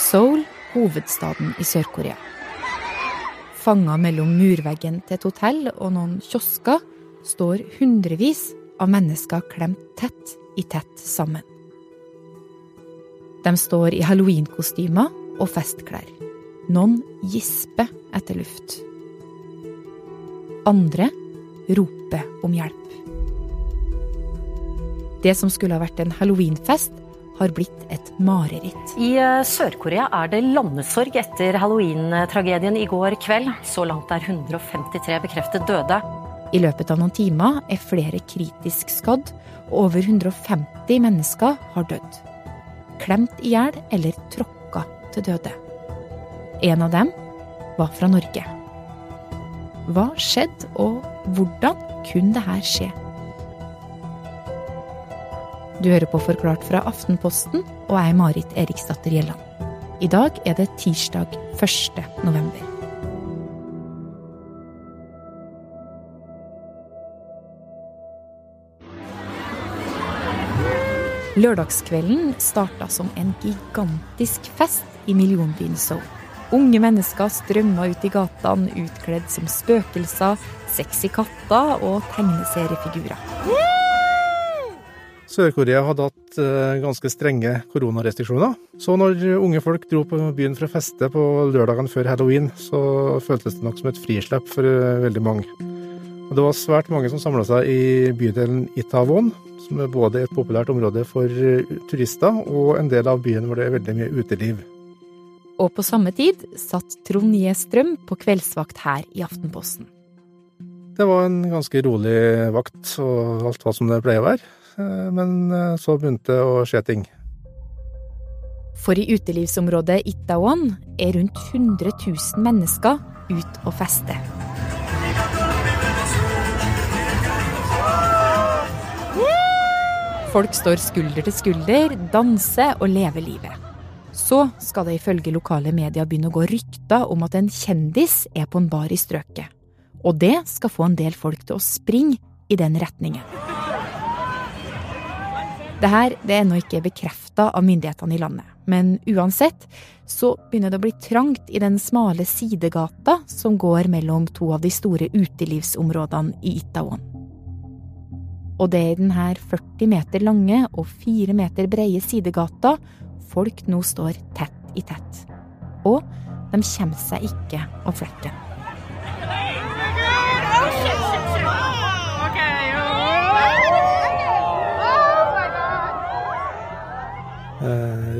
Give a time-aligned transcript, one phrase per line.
[0.00, 2.16] Seoul, hovedstaden i Sør-Korea.
[3.60, 6.80] Fanga mellom murveggen til et hotell og noen kiosker
[7.26, 8.46] står hundrevis
[8.80, 11.44] av mennesker klemt tett i tett sammen.
[13.44, 16.08] De står i halloweenkostymer og festklær.
[16.72, 18.78] Noen gisper etter luft.
[20.70, 21.10] Andre
[21.76, 22.88] roper om hjelp.
[25.20, 26.94] Det som skulle ha vært en halloweenfest,
[27.40, 28.94] har blitt et mareritt.
[29.00, 33.48] I eh, Sør-Korea er det landesorg etter halloween-tragedien i går kveld.
[33.66, 36.00] Så langt er 153 bekreftet døde.
[36.52, 39.32] I løpet av noen timer er flere kritisk skadd,
[39.70, 42.22] og over 150 mennesker har dødd.
[43.00, 45.52] Klemt i hjel eller tråkka til døde.
[46.66, 47.12] En av dem
[47.78, 48.44] var fra Norge.
[49.90, 51.00] Hva skjedde, og
[51.34, 51.78] hvordan
[52.10, 52.90] kunne dette skje?
[55.80, 59.40] Du hører på Forklart fra Aftenposten, og er Marit Eriksdatter Gjelland.
[60.04, 62.02] I dag er det tirsdag 1.
[62.20, 62.66] november.
[71.40, 76.04] Lørdagskvelden starta som en gigantisk fest i millionbyen Seoul.
[76.52, 80.36] Unge mennesker strømma ut i gatene utkledd som spøkelser,
[80.68, 83.79] sexy katter og tegneseriefigurer.
[85.30, 88.56] Sør-Korea hadde hatt eh, ganske strenge koronarestriksjoner.
[88.82, 92.80] Så når unge folk dro på byen for å feste på lørdagen før halloween, så
[93.22, 95.46] føltes det nok som et frislepp for eh, veldig mange.
[96.30, 99.30] Og det var svært mange som samla seg i bydelen Itawon,
[99.68, 103.60] som er både et populært område for eh, turister og en del av byen hvor
[103.60, 104.60] det er veldig mye uteliv.
[105.60, 109.86] Og på samme tid satt Trond Gjestrøm på kveldsvakt her i Aftenposten.
[110.98, 112.16] Det var en ganske rolig
[112.52, 114.56] vakt, og alt var som det pleier å være.
[114.80, 117.06] Eh, men eh, så begynte det å skje ting.
[118.80, 123.00] For i utelivsområdet Itaewon er rundt 100 000 mennesker
[123.30, 124.16] ute og fester.
[130.30, 133.66] Folk står skulder til skulder, danser og lever livet.
[134.14, 138.46] Så skal det ifølge lokale medier begynne å gå rykter om at en kjendis er
[138.46, 139.50] på en bar i strøket.
[140.06, 143.49] Og det skal få en del folk til å springe i den retningen.
[145.80, 149.64] Dette det er ennå ikke bekrefta av myndighetene i landet, men uansett
[150.04, 154.60] så begynner det å bli trangt i den smale sidegata som går mellom to av
[154.60, 157.00] de store utelivsområdene i Itaon.
[158.60, 162.76] Og det er i denne 40 meter lange og 4 meter breie sidegata
[163.32, 165.24] folk nå står tett i tett.
[165.88, 166.04] Og
[166.52, 168.49] de kommer seg ikke av flekken.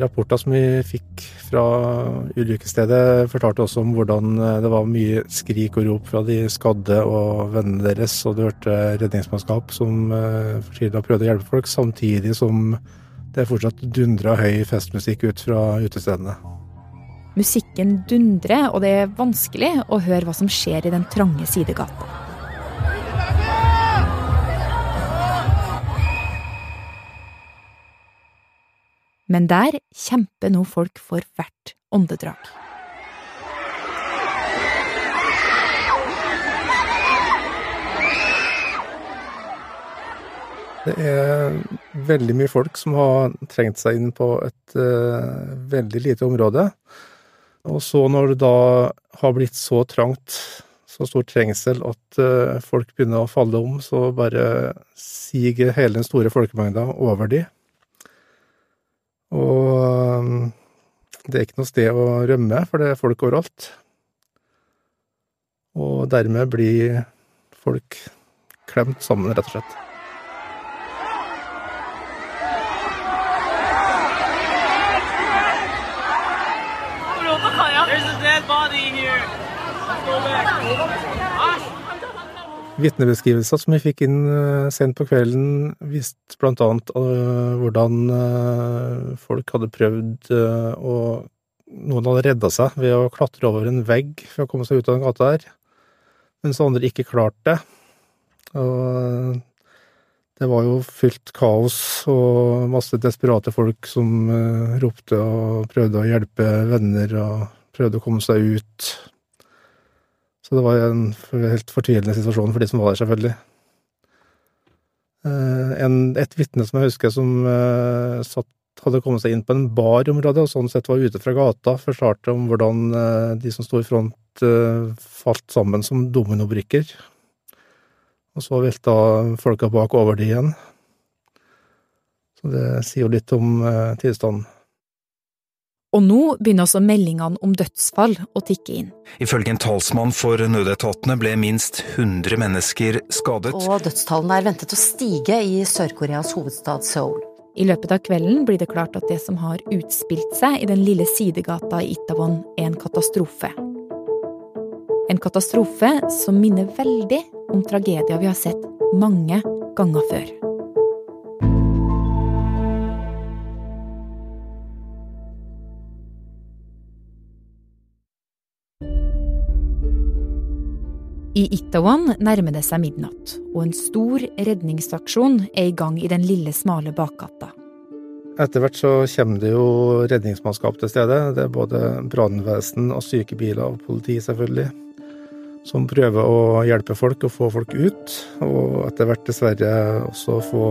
[0.00, 1.64] Rapporter som vi fikk fra
[2.36, 7.00] ulykkesstedet, fortalte også om hvordan eh, det var mye skrik og rop fra de skadde
[7.02, 12.36] og vennene deres, og du hørte redningsmannskap som eh, fortvilet prøvde å hjelpe folk, samtidig
[12.38, 12.76] som
[13.34, 16.36] det fortsatt dundra høy festmusikk ut fra utestedene.
[17.38, 22.29] Musikken dundrer, og det er vanskelig å høre hva som skjer i den trange sidegata.
[29.30, 32.50] Men der kjemper nå folk for hvert åndedrag.
[40.80, 41.58] Det er
[42.08, 46.66] veldig mye folk som har trengt seg inn på et uh, veldig lite område.
[47.68, 48.56] Og så når det da
[49.20, 50.40] har blitt så trangt,
[50.90, 56.08] så stor trengsel, at uh, folk begynner å falle om, så bare siger hele den
[56.08, 57.44] store folkemengda over de.
[59.30, 60.32] Og um,
[61.26, 63.70] det er ikke noe sted å rømme, for det er folk overalt.
[65.78, 67.04] Og dermed blir
[67.54, 68.00] folk
[68.70, 69.89] klemt sammen, rett og slett.
[82.80, 89.10] Vitnebeskrivelser som vi fikk inn eh, sent på kvelden, viste blant annet uh, hvordan uh,
[89.20, 90.96] folk hadde prøvd å
[91.70, 94.88] Noen hadde redda seg ved å klatre over en vegg for å komme seg ut
[94.88, 95.44] av den gata der,
[96.42, 97.54] mens andre ikke klarte det.
[98.58, 99.36] Og
[100.42, 101.76] det var jo fullt kaos
[102.10, 104.26] og masse desperate folk som
[104.82, 107.46] ropte og prøvde å hjelpe venner og
[107.78, 108.90] prøvde å komme seg ut.
[110.50, 111.02] Så det var jo en
[111.46, 113.34] helt fortvilende situasjon for de som var der, selvfølgelig.
[115.30, 118.48] Eh, en, et vitne som jeg husker som uh, satt
[118.80, 121.34] hadde kommet seg inn på en bar i området, og sånn sett var ute fra
[121.36, 126.90] gata, fortalte om hvordan uh, de som sto i front, uh, falt sammen som dominobrikker.
[128.34, 128.94] Og så velta
[129.38, 130.50] folka bak over de igjen.
[132.40, 133.60] Så det sier jo litt om
[134.00, 134.46] tilstanden.
[135.90, 138.90] Og nå begynner også meldingene om dødsfall å tikke inn.
[139.22, 143.56] Ifølge en talsmann for nødetatene ble minst 100 mennesker skadet.
[143.58, 147.18] Og dødstallene er ventet å stige i Sør-Koreas hovedstad Seoul.
[147.58, 150.84] I løpet av kvelden blir det klart at det som har utspilt seg i den
[150.86, 153.50] lille sidegata i Itawon, er en katastrofe.
[155.10, 158.62] En katastrofe som minner veldig om tragedier vi har sett
[158.94, 159.42] mange
[159.74, 160.39] ganger før.
[171.40, 176.24] I Itawan nærmer det seg midnatt, og en stor redningsaksjon er i gang i den
[176.26, 177.48] lille, smale bakgata.
[178.40, 179.64] Etter hvert så kommer det jo
[180.10, 181.20] redningsmannskap til stedet.
[181.36, 181.80] Det er både
[182.12, 184.66] brannvesen og sykebiler og politi, selvfølgelig,
[185.70, 188.16] som prøver å hjelpe folk og få folk ut.
[188.44, 189.72] Og etter hvert dessverre
[190.10, 190.66] også få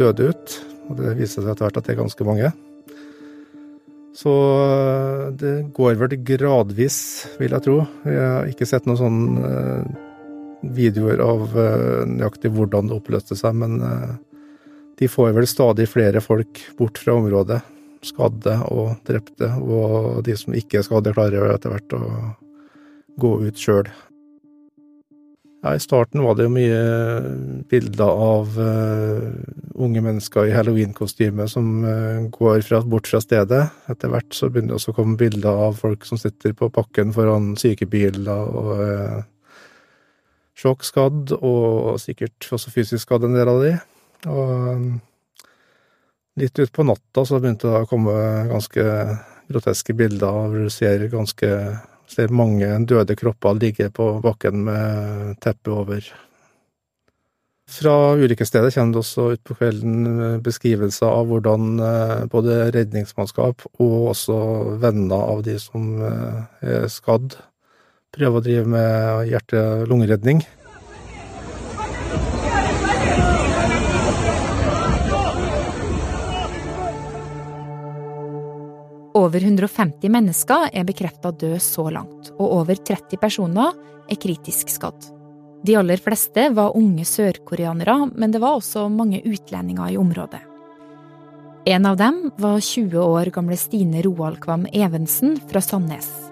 [0.00, 0.58] døde ut.
[0.88, 2.50] Og det viser seg etter hvert at det er ganske mange.
[4.18, 4.34] Så
[5.38, 7.00] det går vel gradvis,
[7.38, 7.80] vil jeg tro.
[8.08, 10.06] Jeg har ikke sett noen sånn
[10.62, 11.52] videoer av
[12.08, 13.78] nøyaktig hvordan det oppløste seg, men
[14.98, 17.60] de får vel stadig flere folk bort fra området.
[18.06, 22.02] Skadde og drepte, og de som ikke er skadde, klarer etter hvert å
[23.18, 23.88] gå ut sjøl.
[25.62, 26.82] Ja, I starten var det jo mye
[27.70, 29.24] bilder av uh,
[29.74, 31.82] unge mennesker i halloweenkostyme som
[32.34, 33.64] går fra, bort fra stedet.
[33.90, 37.10] Etter hvert så begynner det også å komme bilder av folk som sitter på pakken
[37.14, 38.70] foran sykebiler og
[40.58, 43.74] sjokkskadd, og sikkert også fysisk skadd, en del av de.
[44.28, 44.48] Og
[46.38, 48.14] litt utpå natta så begynte det å komme
[48.50, 48.88] ganske
[49.48, 51.52] groteske bilder hvor du ser ganske
[52.08, 56.08] ser mange døde kropper ligge på bakken med teppet over.
[57.68, 61.82] Fra ulykkesstedet kommer det også utpå kvelden beskrivelser av hvordan
[62.32, 64.38] både redningsmannskap og også
[64.80, 67.36] venner av de som er skadd,
[68.18, 70.42] prøver å drive med hjerte-lungeredning.
[79.18, 83.72] Over 150 mennesker er bekrefta død så langt, og over 30 personer
[84.08, 85.08] er kritisk skadd.
[85.66, 90.44] De aller fleste var unge sørkoreanere, men det var også mange utlendinger i området.
[91.68, 96.27] En av dem var 20 år gamle Stine Roald Kvam Evensen fra Sandnes.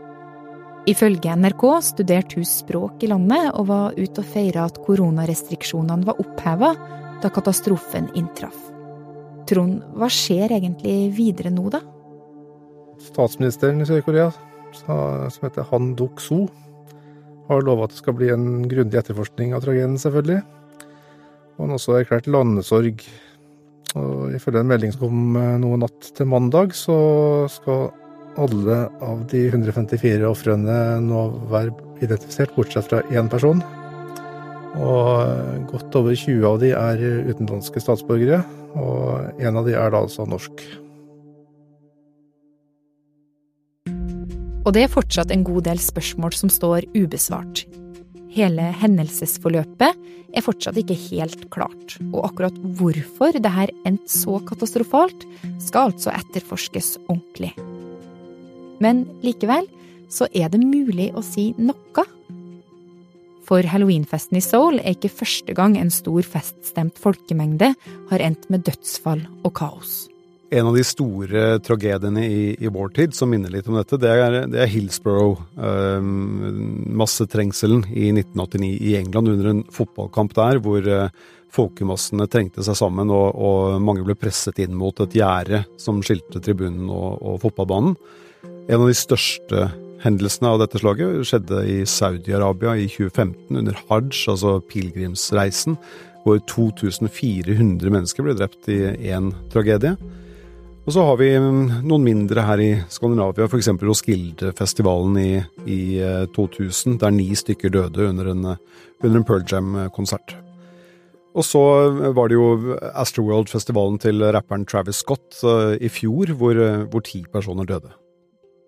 [0.87, 6.21] Ifølge NRK studerte hun språk i landet og var ute og feira at koronarestriksjonene var
[6.23, 6.69] oppheva
[7.23, 8.69] da katastrofen inntraff.
[9.51, 11.81] Trond, hva skjer egentlig videre nå, da?
[13.03, 14.29] Statsministeren i Sør-Korea,
[14.79, 16.47] som heter Han Duk-soo,
[17.51, 20.41] har lova at det skal bli en grundig etterforskning av tragedien, selvfølgelig.
[21.57, 23.07] Og han har også erklært landesorg.
[23.99, 26.97] Og ifølge en melding som kom nå natt til mandag, så
[27.51, 27.89] skal
[28.37, 31.75] alle av de 154 ofrene nå være
[32.05, 33.63] identifisert, bortsett fra én person.
[34.77, 38.43] Og godt over 20 av de er utenlandske statsborgere,
[38.77, 40.67] og en av de er da altså norsk.
[44.67, 47.65] Og det er fortsatt en god del spørsmål som står ubesvart.
[48.37, 50.03] Hele hendelsesforløpet
[50.37, 55.25] er fortsatt ikke helt klart, og akkurat hvorfor det her endte så katastrofalt,
[55.63, 57.55] skal altså etterforskes ordentlig.
[58.83, 59.69] Men likevel
[60.13, 62.05] så er det mulig å si noe.
[63.47, 67.73] For halloweenfesten i Seoul er ikke første gang en stor feststemt folkemengde
[68.11, 70.07] har endt med dødsfall og kaos.
[70.55, 74.11] En av de store tragediene i, i, vår tid som minner litt om dette, det
[74.15, 75.41] er, det er Hillsborough.
[75.59, 76.11] Eh,
[77.03, 81.11] massetrengselen i 1989 i England under en fotballkamp der, hvor eh,
[81.55, 86.43] folkemassene trengte seg sammen og, og, mange ble presset inn mot et gjerde som skilte
[86.43, 87.99] tribunen og, og fotballbanen.
[88.67, 89.69] En av de største
[90.03, 95.79] hendelsene av dette slaget skjedde i Saudi-Arabia i 2015 under hajj, altså pilegrimsreisen,
[96.27, 98.81] hvor 2400 mennesker ble drept i
[99.13, 99.95] én tragedie.
[100.87, 103.73] Og så har vi mm, noen mindre her i Skandinavia, f.eks.
[103.83, 105.31] Roskilde-festivalen i,
[105.67, 105.81] i,
[106.35, 108.45] 2000, eh, der ni stykker døde under en,
[109.03, 110.37] under en Pearl Jam-konsert.
[111.37, 111.61] Og så
[112.17, 115.43] var det jo Astroworld-festivalen til rapperen Travis Scott
[115.83, 117.93] i fjor, hvor ti personer døde.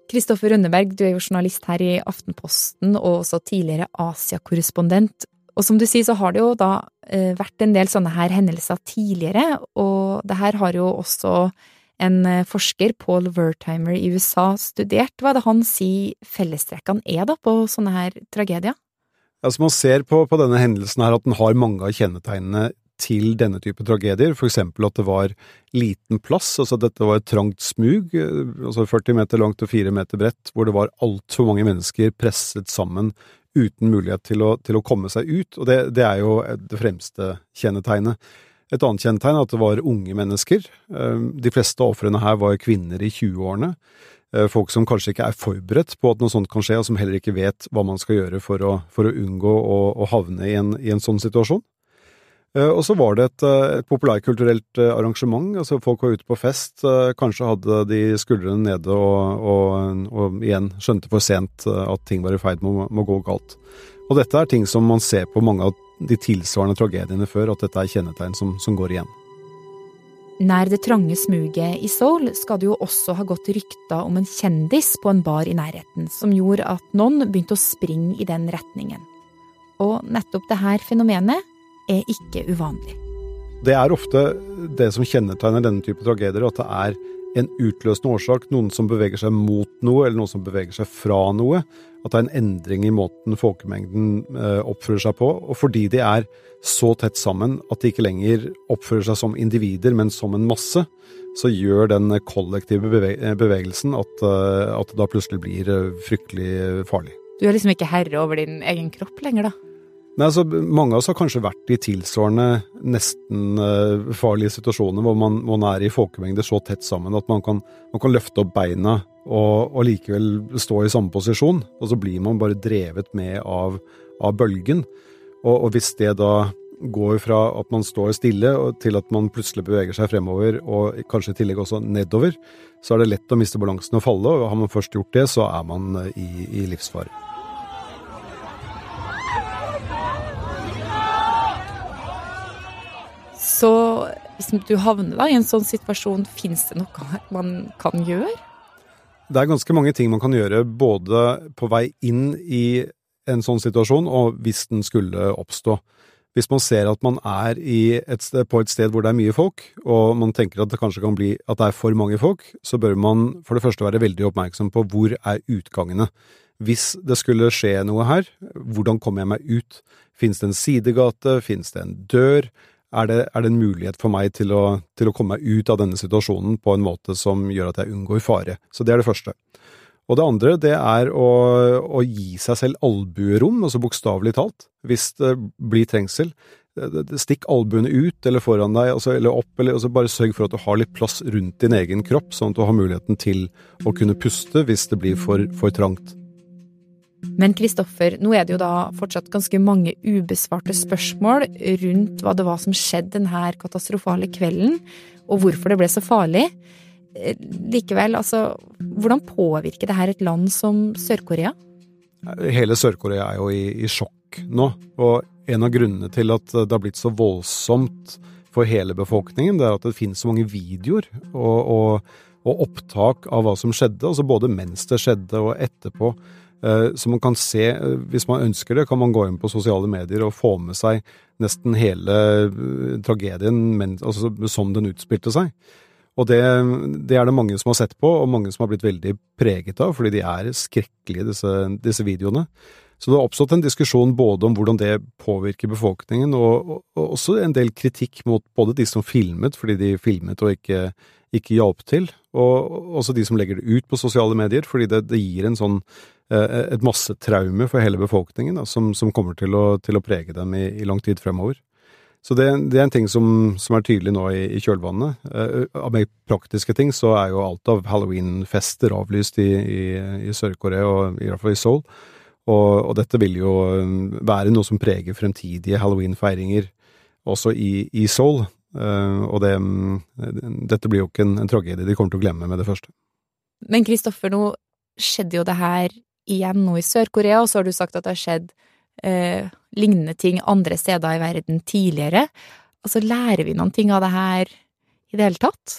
[0.08, 5.28] Kristoffer Rønneberg, du er jo journalist her i Aftenposten og også tidligere Asia-korrespondent.
[5.58, 8.32] Og som du sier, så har det jo da eh, vært en del sånne her
[8.32, 11.50] hendelser tidligere, og det her har jo også
[11.98, 15.16] En eh, forsker, Paul Wertheimer i USA, studert.
[15.18, 18.76] Hva er det han sier fellestrekkene er da på sånne her tragedier?
[19.42, 22.68] Altså Man ser på, på denne hendelsen her at den har mange av kjennetegnene
[23.00, 25.34] til denne type tragedier, for eksempel at det var
[25.76, 29.94] liten plass, altså dette var et trangt smug, eh, altså 40 meter langt og 4
[29.94, 33.12] meter bredt, hvor det var altfor mange mennesker presset sammen
[33.58, 36.78] uten mulighet til å, til å komme seg ut, og det, det, er jo det
[36.80, 38.20] fremste kjennetegnet.
[38.68, 40.68] Et annet kjennetegn er at det var unge mennesker.
[40.92, 43.74] Eh, de fleste av ofrene her var kvinner i 20-årene.
[44.36, 46.98] Eh, folk som kanskje ikke er forberedt på at noe sånt kan skje, og som
[47.00, 50.50] heller ikke vet hva man skal gjøre for å, for å unngå å, å havne
[50.50, 51.64] i en, i en, sånn situasjon.
[52.56, 53.44] Eh, og så var det et,
[53.80, 55.50] et populærkulturelt arrangement.
[55.60, 56.86] altså Folk var ute på fest,
[57.20, 62.36] kanskje hadde de skuldrene nede og, og, og igjen skjønte for sent at ting var
[62.36, 63.58] i ferd med å gå galt.
[64.08, 67.64] Og dette er ting som man ser på mange av de tilsvarende tragediene før, at
[67.64, 69.10] dette er kjennetegn som, som går igjen.
[70.38, 74.28] Nær det trange smuget i Seoul skal det jo også ha gått rykter om en
[74.28, 78.46] kjendis på en bar i nærheten, som gjorde at noen begynte å springe i den
[78.54, 79.02] retningen.
[79.82, 81.42] Og nettopp det her fenomenet
[81.90, 82.96] er ikke uvanlig.
[83.66, 84.24] Det er ofte
[84.78, 86.98] det som kjennetegner denne type tragedier, at det er
[87.38, 91.20] en utløsende årsak, noen som beveger seg mot noe, eller noen som beveger seg fra
[91.36, 91.62] noe.
[92.06, 95.28] At det er en endring i måten folkemengden eh, oppfører seg på.
[95.44, 96.28] Og fordi de er
[96.64, 100.84] så tett sammen at de ikke lenger oppfører seg som individer, men som en masse,
[101.38, 107.14] så gjør den kollektive bevegelsen at, eh, at det da plutselig blir eh, fryktelig farlig.
[107.38, 109.67] Du er liksom ikke herre over din egen kropp lenger, da?
[110.18, 115.14] Nei, altså, Mange av oss har kanskje vært i tilsvarende nesten uh, farlige situasjoner hvor
[115.18, 117.60] man, man, er i folkemengder så tett sammen at man kan,
[117.94, 118.96] man kan løfte opp beina
[119.28, 121.60] og, og, likevel stå i samme posisjon.
[121.78, 123.76] Og så blir man bare drevet med av,
[124.24, 124.82] av bølgen.
[125.44, 126.48] Og, og, hvis det da
[126.78, 131.36] går fra at man står stille til at man plutselig beveger seg fremover, og kanskje
[131.36, 132.34] i tillegg også nedover,
[132.82, 134.34] så er det lett å miste balansen og falle.
[134.34, 136.30] Og har man først gjort det, så er man eh, i,
[136.62, 137.27] i livsfare.
[144.38, 148.30] Hvis du havner da, i en sånn situasjon, finnes det noe man kan gjøre?
[149.28, 152.86] Det er ganske mange ting man kan gjøre, både på vei inn i
[153.28, 155.76] en sånn situasjon, og hvis den skulle oppstå.
[156.36, 159.34] Hvis man ser at man er et sted, på et sted hvor det er mye
[159.34, 162.44] folk, og man tenker at det kanskje kan bli at det er for mange folk,
[162.62, 166.08] så bør man for det første være veldig oppmerksom på hvor er utgangene.
[166.62, 169.82] Hvis det skulle skje noe her, hvordan kommer jeg meg ut?
[170.18, 171.38] Finnes det en sidegate?
[171.44, 172.48] Finnes det en dør?
[172.96, 174.62] Er det, er det en mulighet for meg til å,
[174.98, 177.92] til å, komme meg ut av denne situasjonen på en måte som gjør at jeg
[177.92, 178.58] unngår fare.
[178.72, 179.34] Så det er det første.
[180.08, 181.28] Og det andre, det er å,
[181.84, 186.32] å gi seg selv albuerom, altså bokstavelig talt, hvis det blir trengsel.
[187.20, 190.54] Stikk albuene ut eller foran deg, altså, eller opp, eller altså bare sørg for at
[190.54, 193.48] du har litt plass rundt din egen kropp, sånn at du har muligheten til
[193.84, 196.14] å kunne puste hvis det blir for, for trangt.
[197.38, 201.48] Men Kristoffer, nå er det jo da fortsatt ganske mange ubesvarte spørsmål
[201.82, 204.78] rundt hva det var som skjedde denne katastrofale kvelden,
[205.28, 206.46] og hvorfor det ble så farlig.
[207.18, 207.38] Eh,
[207.72, 211.52] likevel, altså, hvordan påvirker det her et land som Sør-Korea?
[212.50, 216.74] Hele Sør-Korea er jo i, i, sjokk nå, og en av grunnene til at det
[216.74, 218.18] har blitt så voldsomt
[218.54, 222.10] for hele befolkningen, det er at det finnes så mange videoer og, og,
[222.48, 226.12] og opptak av hva som skjedde, altså både mens det skjedde og etterpå.
[226.62, 229.50] Eh, så man kan se, eh, hvis man ønsker det, kan man gå inn på
[229.50, 231.04] sosiale medier og få med seg
[231.38, 232.16] nesten hele
[233.06, 235.52] tragedien tragedien altså, som den utspilte seg.
[236.18, 236.40] Og det,
[237.06, 239.78] det, er det mange som har sett på, og mange som har blitt veldig preget
[239.84, 241.52] av, fordi de er skrekkelige, disse,
[241.84, 242.48] disse videoene.
[242.98, 247.04] Så det har oppstått en diskusjon både om hvordan det påvirker befolkningen, og, og, og,
[247.14, 250.88] også en del kritikk mot både de som filmet, fordi de filmet og ikke,
[251.38, 255.04] ikke hjalp til, og også de som legger det ut på sosiale medier, fordi det,
[255.12, 259.54] det gir en sånn Eh, et massetraume for hele befolkningen da, som, som, kommer til
[259.56, 261.56] å, til å, prege dem i, i, lang tid fremover.
[262.24, 265.22] Så det, det, er en ting som, som er tydelig nå i, i kjølvannet.
[265.30, 269.48] Uh, av mer praktiske ting så er jo alt av halloweenfester avlyst i,
[270.28, 271.82] i Sør-Korea, og i hvert fall i Seoul.
[272.48, 273.54] Og, og, dette vil jo
[274.24, 276.70] være noe som preger fremtidige halloweenfeiringer
[277.28, 278.42] også i, Seoul.
[278.76, 279.54] Uh, og det,
[280.68, 282.92] dette blir jo ikke en, en tragedie de kommer til å glemme med det første.
[283.72, 284.52] Men Kristoffer, nå
[284.98, 285.94] skjedde jo det her
[286.30, 288.50] igjen nå i Sør-Korea, og så har du sagt at det har skjedd
[289.02, 292.28] eh, lignende ting andre steder i verden tidligere.
[292.84, 294.52] Altså, lærer vi noen ting av det her
[295.12, 295.78] i det hele tatt?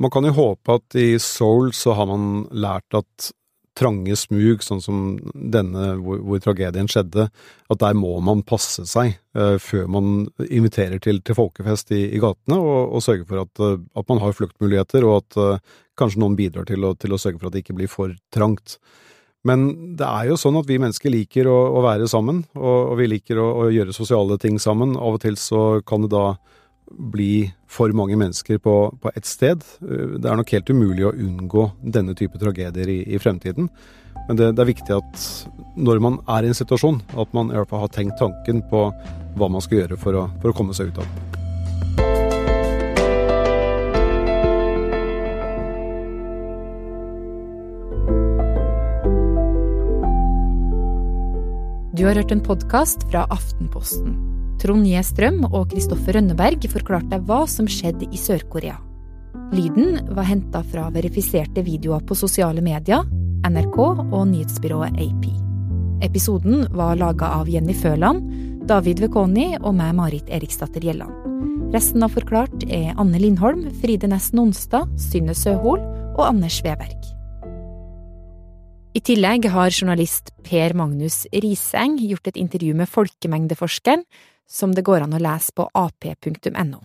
[0.00, 3.32] Man kan jo håpe at i Seoul så har man lært at
[3.80, 5.00] trange smug, sånn som
[5.32, 7.28] denne hvor, hvor, tragedien skjedde,
[7.70, 10.10] at der må man passe seg eh, før man
[10.48, 14.22] inviterer til, til folkefest i, i gatene, og, og sørge for at, uh, at, man
[14.24, 17.56] har fluktmuligheter, og at eh, kanskje noen bidrar til å, til å, sørge for at
[17.56, 18.78] det ikke blir for trangt.
[19.48, 22.98] Men det er jo sånn at vi mennesker liker å, å være sammen, og, og
[23.00, 24.96] vi liker å, å, gjøre sosiale ting sammen.
[25.00, 26.34] Av og til så kan det da
[26.90, 29.64] bli for mange mennesker på, på ett sted.
[29.80, 33.70] Det er nok helt umulig å unngå denne type tragedier i, i fremtiden.
[34.26, 35.26] Men det, det, er viktig at
[35.80, 38.88] når man er i en situasjon, at man i hvert fall har tenkt tanken på
[39.38, 41.39] hva man skal gjøre for å, for å komme seg ut av den.
[52.00, 54.14] Du har hørt en podkast fra Aftenposten.
[54.62, 58.78] Trond Gjestrøm og Kristoffer Rønneberg forklarte hva som skjedde i Sør-Korea.
[59.52, 63.04] Lyden var henta fra verifiserte videoer på sosiale medier,
[63.44, 65.28] NRK og nyhetsbyrået AP.
[66.08, 68.32] Episoden var laga av Jenny Føland,
[68.64, 71.12] David Vekoni og meg, Marit Eriksdatter Gjelland.
[71.76, 75.84] Resten av Forklart er Anne Lindholm, Fride Næss Nonstad, Synne Søhol
[76.16, 77.19] og Anders Sveberg.
[78.90, 84.02] I tillegg har journalist Per Magnus Riseng gjort et intervju med folkemengdeforskeren,
[84.50, 86.80] som det går an å lese på ap.no.